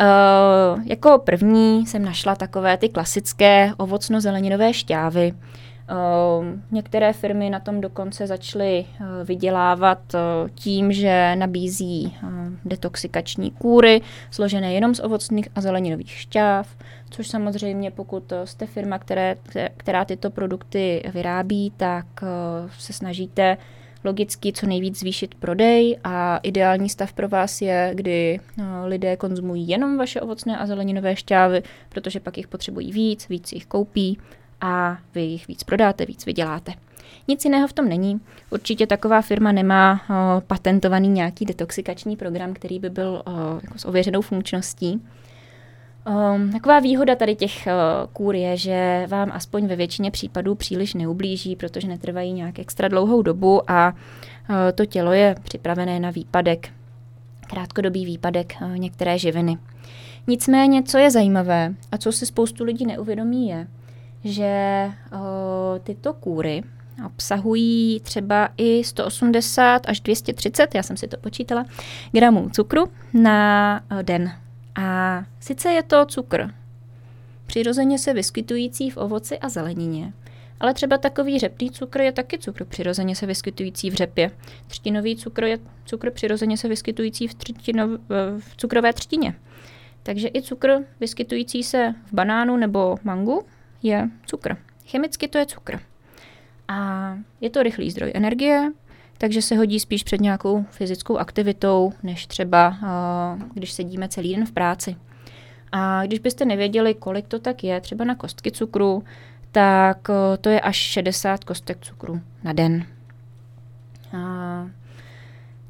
[0.00, 5.32] Uh, jako první jsem našla takové ty klasické ovocno-zeleninové šťávy.
[5.32, 12.16] Uh, některé firmy na tom dokonce začaly uh, vydělávat uh, tím, že nabízí
[12.64, 16.76] detoxikační kůry složené jenom z ovocných a zeleninových šťáv,
[17.10, 19.36] což samozřejmě pokud jste firma, které,
[19.76, 22.06] která tyto produkty vyrábí, tak
[22.78, 23.56] se snažíte
[24.06, 29.68] logicky co nejvíc zvýšit prodej a ideální stav pro vás je, kdy no, lidé konzumují
[29.68, 34.18] jenom vaše ovocné a zeleninové šťávy, protože pak jich potřebují víc, víc jich koupí
[34.60, 36.72] a vy jich víc prodáte, víc vyděláte.
[37.28, 38.20] Nic jiného v tom není.
[38.50, 43.30] Určitě taková firma nemá o, patentovaný nějaký detoxikační program, který by byl o,
[43.62, 45.02] jako s ověřenou funkčností.
[46.06, 47.72] Um, taková výhoda tady těch uh,
[48.12, 53.22] kůr je, že vám aspoň ve většině případů příliš neublíží, protože netrvají nějak extra dlouhou
[53.22, 56.68] dobu a uh, to tělo je připravené na výpadek,
[57.46, 59.58] krátkodobý výpadek uh, některé živiny.
[60.26, 63.66] Nicméně, co je zajímavé a co si spoustu lidí neuvědomí, je,
[64.24, 65.18] že uh,
[65.82, 66.62] tyto kůry
[67.06, 71.64] obsahují třeba i 180 až 230, já jsem si to počítala,
[72.12, 74.32] gramů cukru na den.
[74.76, 76.54] A sice je to cukr,
[77.46, 80.12] přirozeně se vyskytující v ovoci a zelenině,
[80.60, 84.30] ale třeba takový řepný cukr je taky cukr přirozeně se vyskytující v řepě.
[84.66, 87.90] Třtinový cukr je cukr přirozeně se vyskytující v, třtinov,
[88.38, 89.34] v cukrové třtině.
[90.02, 93.46] Takže i cukr vyskytující se v banánu nebo mangu
[93.82, 94.56] je cukr.
[94.86, 95.80] Chemicky to je cukr.
[96.68, 98.72] A je to rychlý zdroj energie,
[99.18, 102.76] takže se hodí spíš před nějakou fyzickou aktivitou, než třeba
[103.54, 104.96] když sedíme celý den v práci.
[105.72, 109.04] A když byste nevěděli, kolik to tak je, třeba na kostky cukru,
[109.52, 110.08] tak
[110.40, 112.86] to je až 60 kostek cukru na den.
[114.16, 114.66] A,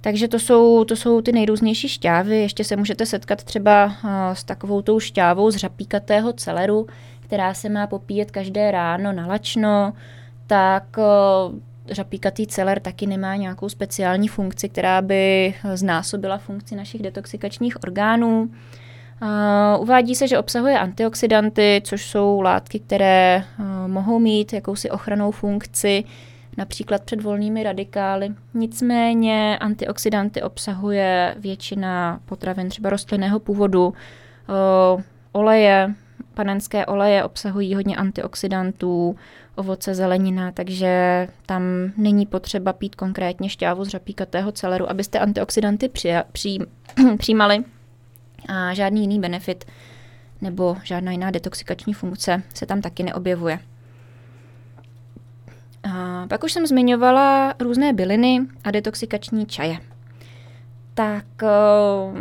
[0.01, 2.37] takže to jsou, to jsou ty nejrůznější šťávy.
[2.41, 3.93] Ještě se můžete setkat třeba
[4.33, 6.87] s takovou tou šťávou z řapíkatého celeru,
[7.21, 9.93] která se má popíjet každé ráno na lačno,
[10.47, 10.97] tak
[11.91, 18.51] řapíkatý celer taky nemá nějakou speciální funkci, která by znásobila funkci našich detoxikačních orgánů.
[19.23, 25.31] Uh, uvádí se, že obsahuje antioxidanty, což jsou látky, které uh, mohou mít jakousi ochranou
[25.31, 26.05] funkci,
[26.57, 28.29] například před volnými radikály.
[28.55, 35.95] Nicméně antioxidanty obsahuje většina potravin třeba rostlinného původu, uh, oleje,
[36.37, 39.17] panenské oleje obsahují hodně antioxidantů,
[39.55, 41.63] ovoce, zelenina, takže tam
[41.97, 46.59] není potřeba pít konkrétně šťávu z řapíkatého celeru, abyste antioxidanty při, při,
[47.19, 47.65] přijímali
[48.49, 49.65] a žádný jiný benefit
[50.41, 53.59] nebo žádná jiná detoxikační funkce se tam taky neobjevuje.
[55.83, 59.79] A pak už jsem zmiňovala různé byliny a detoxikační čaje.
[60.95, 61.25] Tak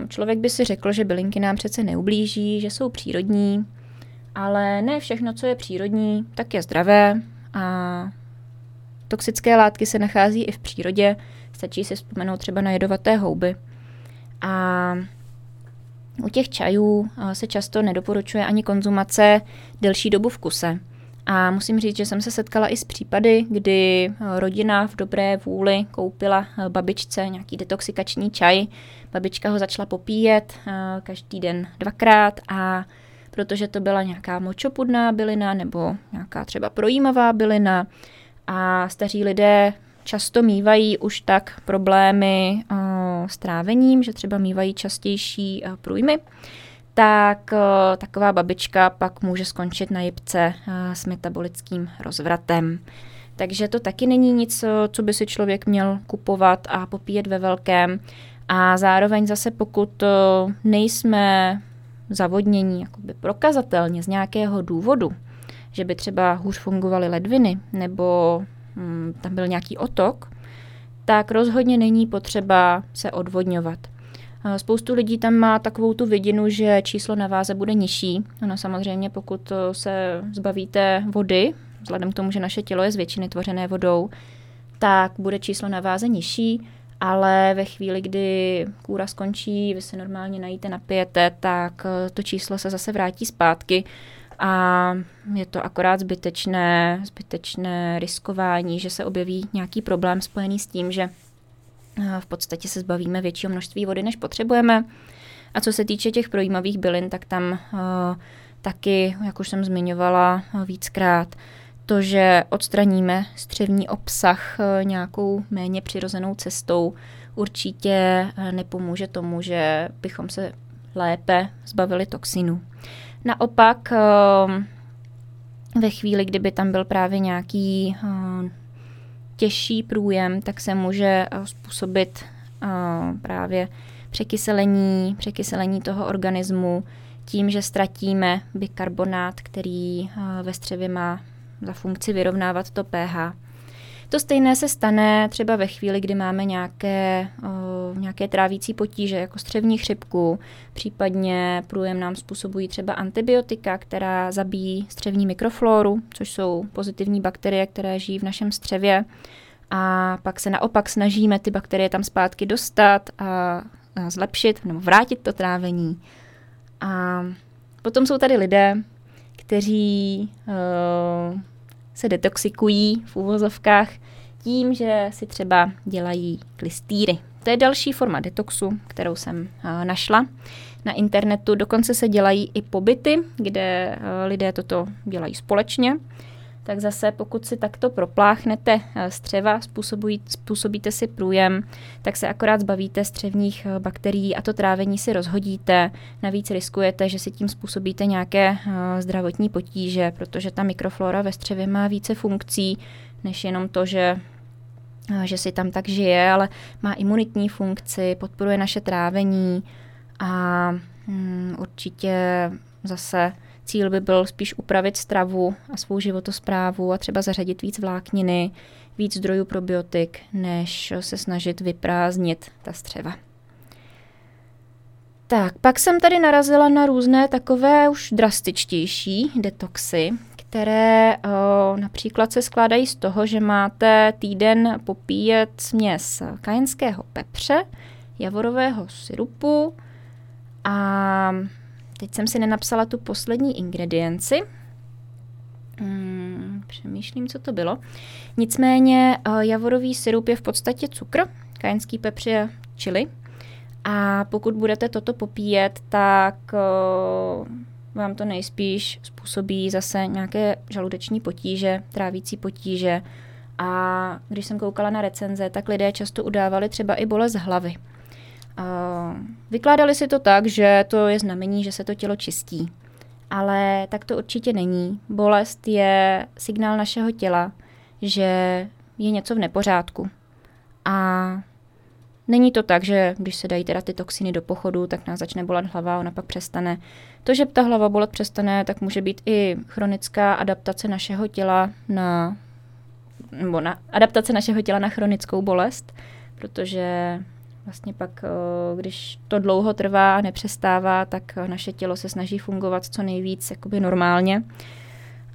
[0.08, 3.66] člověk by si řekl, že bylinky nám přece neublíží, že jsou přírodní,
[4.36, 7.22] ale ne všechno, co je přírodní, tak je zdravé
[7.54, 8.10] a
[9.08, 11.16] toxické látky se nachází i v přírodě.
[11.52, 13.56] Stačí si vzpomenout třeba na jedovaté houby.
[14.42, 14.98] A
[16.24, 19.42] u těch čajů se často nedoporučuje ani konzumace
[19.82, 20.80] delší dobu v kuse.
[21.26, 25.86] A musím říct, že jsem se setkala i s případy, kdy rodina v dobré vůli
[25.92, 28.68] koupila babičce nějaký detoxikační čaj.
[29.12, 30.54] Babička ho začala popíjet
[31.04, 32.86] každý den dvakrát a
[33.36, 37.88] protože to byla nějaká močopudná bylina nebo nějaká třeba projímavá bylina
[38.48, 42.78] a staří lidé často mývají už tak problémy uh,
[43.28, 46.20] s trávením, že třeba mývají častější uh, průjmy,
[46.94, 47.54] tak
[47.98, 50.54] taková babička pak může skončit na jipce
[50.94, 52.80] s metabolickým rozvratem.
[53.36, 58.00] Takže to taky není nic, co by si člověk měl kupovat a popíjet ve velkém.
[58.48, 60.04] A zároveň zase pokud
[60.64, 61.62] nejsme
[62.10, 65.12] zavodnění jakoby prokazatelně z nějakého důvodu,
[65.72, 68.42] že by třeba hůř fungovaly ledviny nebo
[68.76, 70.32] hm, tam byl nějaký otok,
[71.06, 73.80] tak rozhodně není potřeba se odvodňovat.
[74.58, 78.24] Spoustu lidí tam má takovou tu vidinu, že číslo na váze bude nižší.
[78.44, 83.30] Ono samozřejmě, pokud se zbavíte vody, vzhledem k tomu, že naše tělo je z většiny
[83.30, 84.10] tvořené vodou,
[84.80, 86.68] tak bude číslo na váze nižší,
[87.06, 92.70] ale ve chvíli, kdy kůra skončí, vy se normálně najíte, napijete, tak to číslo se
[92.70, 93.84] zase vrátí zpátky
[94.40, 94.94] a
[95.34, 101.02] je to akorát zbytečné, zbytečné riskování, že se objeví nějaký problém spojený s tím, že
[101.02, 104.86] eh, v podstatě se zbavíme většího množství vody, než potřebujeme.
[105.54, 107.80] A co se týče těch projímavých bylin, tak tam uh,
[108.62, 111.36] taky, jak už jsem zmiňovala víckrát,
[111.86, 116.94] to, že odstraníme střevní obsah uh, nějakou méně přirozenou cestou,
[117.36, 120.52] určitě nepomůže tomu, že bychom se
[120.96, 122.62] lépe zbavili toxinů.
[123.26, 124.68] Naopak ehm,
[125.82, 127.96] ve chvíli, kdyby tam byl právě nějaký
[129.36, 132.26] těžší průjem, tak se může eh, způsobit
[133.22, 133.68] právě
[134.10, 136.84] překyselení, překyselení toho organismu
[137.26, 141.22] tím, že ztratíme bikarbonát, který eh, ve střevě má
[141.62, 143.34] za funkci vyrovnávat to pH.
[144.10, 149.40] To stejné se stane třeba ve chvíli, kdy máme nějaké, o, nějaké trávící potíže, jako
[149.40, 150.40] střevní chřipku,
[150.74, 158.00] případně průjem nám způsobují třeba antibiotika, která zabíjí střevní mikrofloru, což jsou pozitivní bakterie, které
[158.00, 159.06] žijí v našem střevě.
[159.72, 163.26] A pak se naopak snažíme ty bakterie tam zpátky dostat a,
[163.96, 166.02] a zlepšit nebo vrátit to trávení.
[166.82, 167.22] A
[167.82, 168.76] potom jsou tady lidé,
[169.46, 171.40] kteří uh,
[171.94, 173.90] se detoxikují v úvozovkách
[174.44, 177.18] tím, že si třeba dělají klistýry.
[177.44, 179.48] To je další forma detoxu, kterou jsem
[179.84, 180.26] našla
[180.86, 181.56] na internetu.
[181.56, 185.98] Dokonce se dělají i pobyty, kde lidé toto dělají společně
[186.66, 189.60] tak zase pokud si takto propláchnete eh, střeva,
[190.28, 191.64] způsobíte si průjem,
[192.02, 195.92] tak se akorát zbavíte střevních eh, bakterií a to trávení si rozhodíte.
[196.24, 201.68] Navíc riskujete, že si tím způsobíte nějaké eh, zdravotní potíže, protože ta mikroflora ve střevě
[201.68, 202.78] má více funkcí,
[203.24, 204.20] než jenom to, že
[205.24, 206.50] že si tam tak žije, ale
[206.82, 209.64] má imunitní funkci, podporuje naše trávení
[210.20, 210.70] a
[211.08, 212.52] hmm, určitě
[212.84, 213.34] zase
[213.66, 218.52] Cíl by byl spíš upravit stravu a svou životosprávu a třeba zařadit víc vlákniny,
[218.98, 223.16] víc zdrojů probiotik, než se snažit vyprázdnit ta střeva.
[225.28, 232.42] Tak, pak jsem tady narazila na různé takové už drastičtější detoxy, které o, například se
[232.42, 237.66] skládají z toho, že máte týden popíjet směs kajenského pepře,
[238.20, 239.74] javorového syrupu
[240.64, 241.32] a
[242.00, 244.42] Teď jsem si nenapsala tu poslední ingredienci.
[245.80, 247.78] Hmm, přemýšlím, co to bylo.
[248.38, 251.20] Nicméně eh, javorový syrup je v podstatě cukr,
[251.60, 253.08] kajenský pepř je čili.
[253.84, 257.48] A pokud budete toto popíjet, tak uh,
[257.96, 263.02] vám to nejspíš způsobí zase nějaké žaludeční potíže, trávící potíže.
[263.58, 267.76] A když jsem koukala na recenze, tak lidé často udávali třeba i bolest hlavy.
[269.52, 272.72] Vykládali si to tak, že to je znamení, že se to tělo čistí.
[273.30, 275.00] Ale tak to určitě není.
[275.10, 277.52] Bolest je signál našeho těla,
[278.02, 278.24] že
[278.98, 280.10] je něco v nepořádku.
[280.86, 281.28] A
[282.28, 285.44] není to tak, že když se dají teda ty toxiny do pochodu, tak nás začne
[285.44, 286.78] bolet hlava ona pak přestane.
[287.24, 292.38] To, že ta hlava bolet přestane, tak může být i chronická adaptace našeho těla na
[293.32, 295.94] nebo na adaptace našeho těla na chronickou bolest,
[296.36, 297.20] protože
[297.66, 302.86] Vlastně pak, eh, když to dlouho trvá a nepřestává, tak naše tělo se snaží fungovat
[302.86, 304.44] co nejvíc jakoby normálně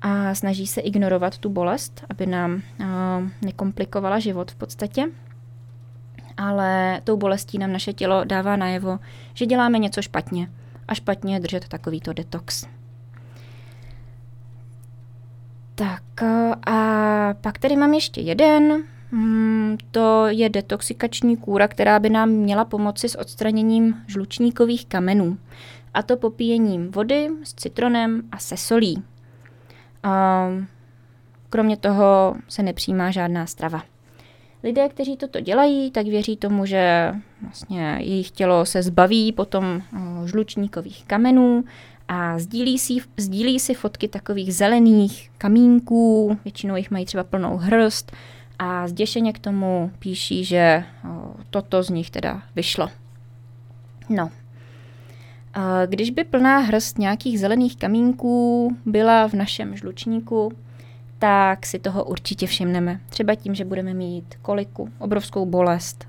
[0.02, 2.84] a snaží se ignorovat tu bolest, aby nám eh,
[3.42, 5.06] nekomplikovala život v podstatě.
[6.36, 8.98] Ale tou bolestí nám naše tělo dává najevo,
[9.34, 10.50] že děláme něco špatně
[10.88, 12.66] a špatně je držet takovýto detox.
[15.74, 19.59] Tak eh, a pak tady mám ještě jeden Hmm,
[19.90, 25.38] to je detoxikační kůra, která by nám měla pomoci s odstraněním žlučníkových kamenů.
[25.94, 29.02] A to popíjením vody s citronem a se solí.
[30.02, 30.46] A
[31.50, 33.82] kromě toho se nepřijímá žádná strava.
[34.62, 39.82] Lidé, kteří toto dělají, tak věří tomu, že vlastně jejich tělo se zbaví potom
[40.24, 41.64] žlučníkových kamenů
[42.08, 48.12] a sdílí si, sdílí si fotky takových zelených kamínků, většinou jich mají třeba plnou hrst
[48.62, 50.84] a zděšeně k tomu píší, že
[51.50, 52.88] toto z nich teda vyšlo.
[54.08, 54.30] No,
[55.86, 60.52] když by plná hrst nějakých zelených kamínků byla v našem žlučníku,
[61.18, 63.00] tak si toho určitě všimneme.
[63.08, 66.06] Třeba tím, že budeme mít koliku, obrovskou bolest,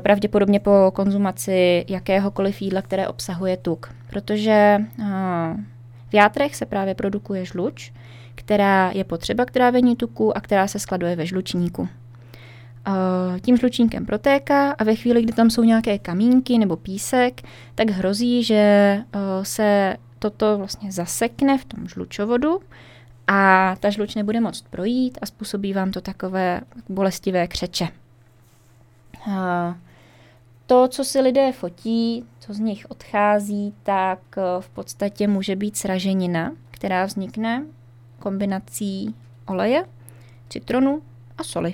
[0.00, 3.94] pravděpodobně po konzumaci jakéhokoliv jídla, které obsahuje tuk.
[4.10, 4.78] Protože
[6.08, 7.92] v játrech se právě produkuje žluč,
[8.38, 11.88] která je potřeba k trávení tuku a která se skladuje ve žlučníku.
[13.40, 17.42] Tím žlučníkem protéká a ve chvíli, kdy tam jsou nějaké kamínky nebo písek,
[17.74, 18.96] tak hrozí, že
[19.42, 22.60] se toto vlastně zasekne v tom žlučovodu
[23.26, 27.88] a ta žluč nebude moct projít a způsobí vám to takové bolestivé křeče.
[30.66, 35.76] To, co si lidé fotí, co z nich odchází, tak eh, v podstatě může být
[35.76, 37.64] sraženina, která vznikne
[38.18, 39.14] kombinací
[39.46, 39.84] oleje,
[40.48, 41.02] citronu
[41.38, 41.72] a soli.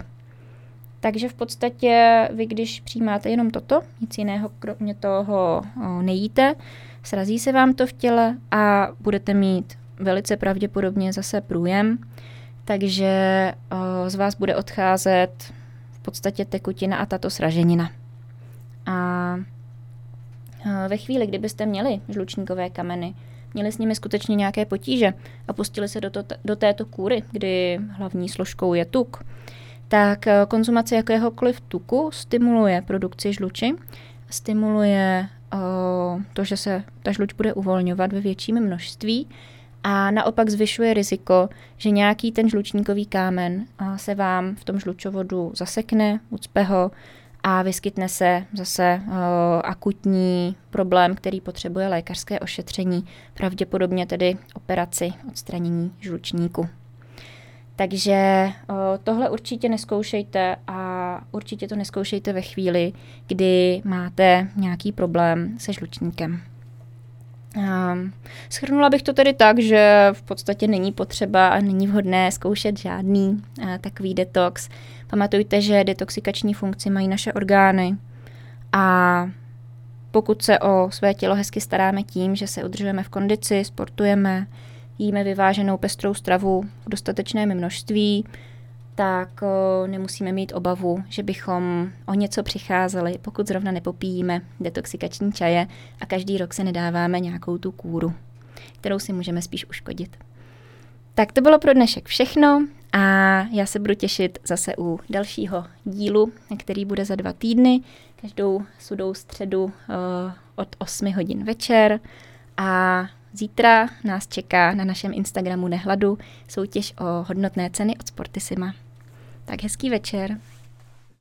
[1.00, 5.62] Takže v podstatě vy, když přijímáte jenom toto, nic jiného kromě toho
[6.02, 6.54] nejíte,
[7.02, 11.98] srazí se vám to v těle a budete mít velice pravděpodobně zase průjem,
[12.64, 13.52] takže
[14.06, 15.52] z vás bude odcházet
[15.92, 17.90] v podstatě tekutina a tato sraženina.
[18.86, 19.36] A
[20.88, 23.14] ve chvíli, kdybyste měli žlučníkové kameny,
[23.54, 25.14] měli s nimi skutečně nějaké potíže
[25.48, 29.24] a pustili se do, to, do této kůry, kdy hlavní složkou je tuk,
[29.88, 33.74] tak e, konzumace jakéhokoliv tuku stimuluje produkci žluči,
[34.30, 35.58] stimuluje o,
[36.32, 39.28] to, že se ta žluč bude uvolňovat ve větším množství
[39.84, 46.20] a naopak zvyšuje riziko, že nějaký ten žlučníkový kámen se vám v tom žlučovodu zasekne,
[46.30, 46.90] ucpe ho
[47.46, 49.14] a vyskytne se zase uh,
[49.64, 56.68] akutní problém, který potřebuje lékařské ošetření, pravděpodobně tedy operaci odstranění žlučníku.
[57.76, 62.92] Takže uh, tohle určitě neskoušejte a určitě to neskoušejte ve chvíli,
[63.26, 66.42] kdy máte nějaký problém se žlučníkem.
[67.56, 68.12] Um,
[68.50, 73.42] schrnula bych to tedy tak, že v podstatě není potřeba a není vhodné zkoušet žádný
[73.62, 74.68] uh, takový detox.
[75.14, 77.96] Pamatujte, že detoxikační funkci mají naše orgány
[78.72, 79.30] a
[80.10, 84.46] pokud se o své tělo hezky staráme tím, že se udržujeme v kondici, sportujeme,
[84.98, 88.24] jíme vyváženou pestrou stravu v dostatečném množství,
[88.94, 89.40] tak
[89.86, 95.66] nemusíme mít obavu, že bychom o něco přicházeli, pokud zrovna nepopíjíme detoxikační čaje
[96.00, 98.12] a každý rok se nedáváme nějakou tu kůru,
[98.80, 100.16] kterou si můžeme spíš uškodit.
[101.14, 103.00] Tak to bylo pro dnešek všechno a
[103.50, 107.80] já se budu těšit zase u dalšího dílu, který bude za dva týdny,
[108.20, 109.72] každou sudou středu uh,
[110.56, 112.00] od 8 hodin večer
[112.56, 116.18] a zítra nás čeká na našem Instagramu Nehladu
[116.48, 118.74] soutěž o hodnotné ceny od Sportisima.
[119.44, 120.38] Tak hezký večer.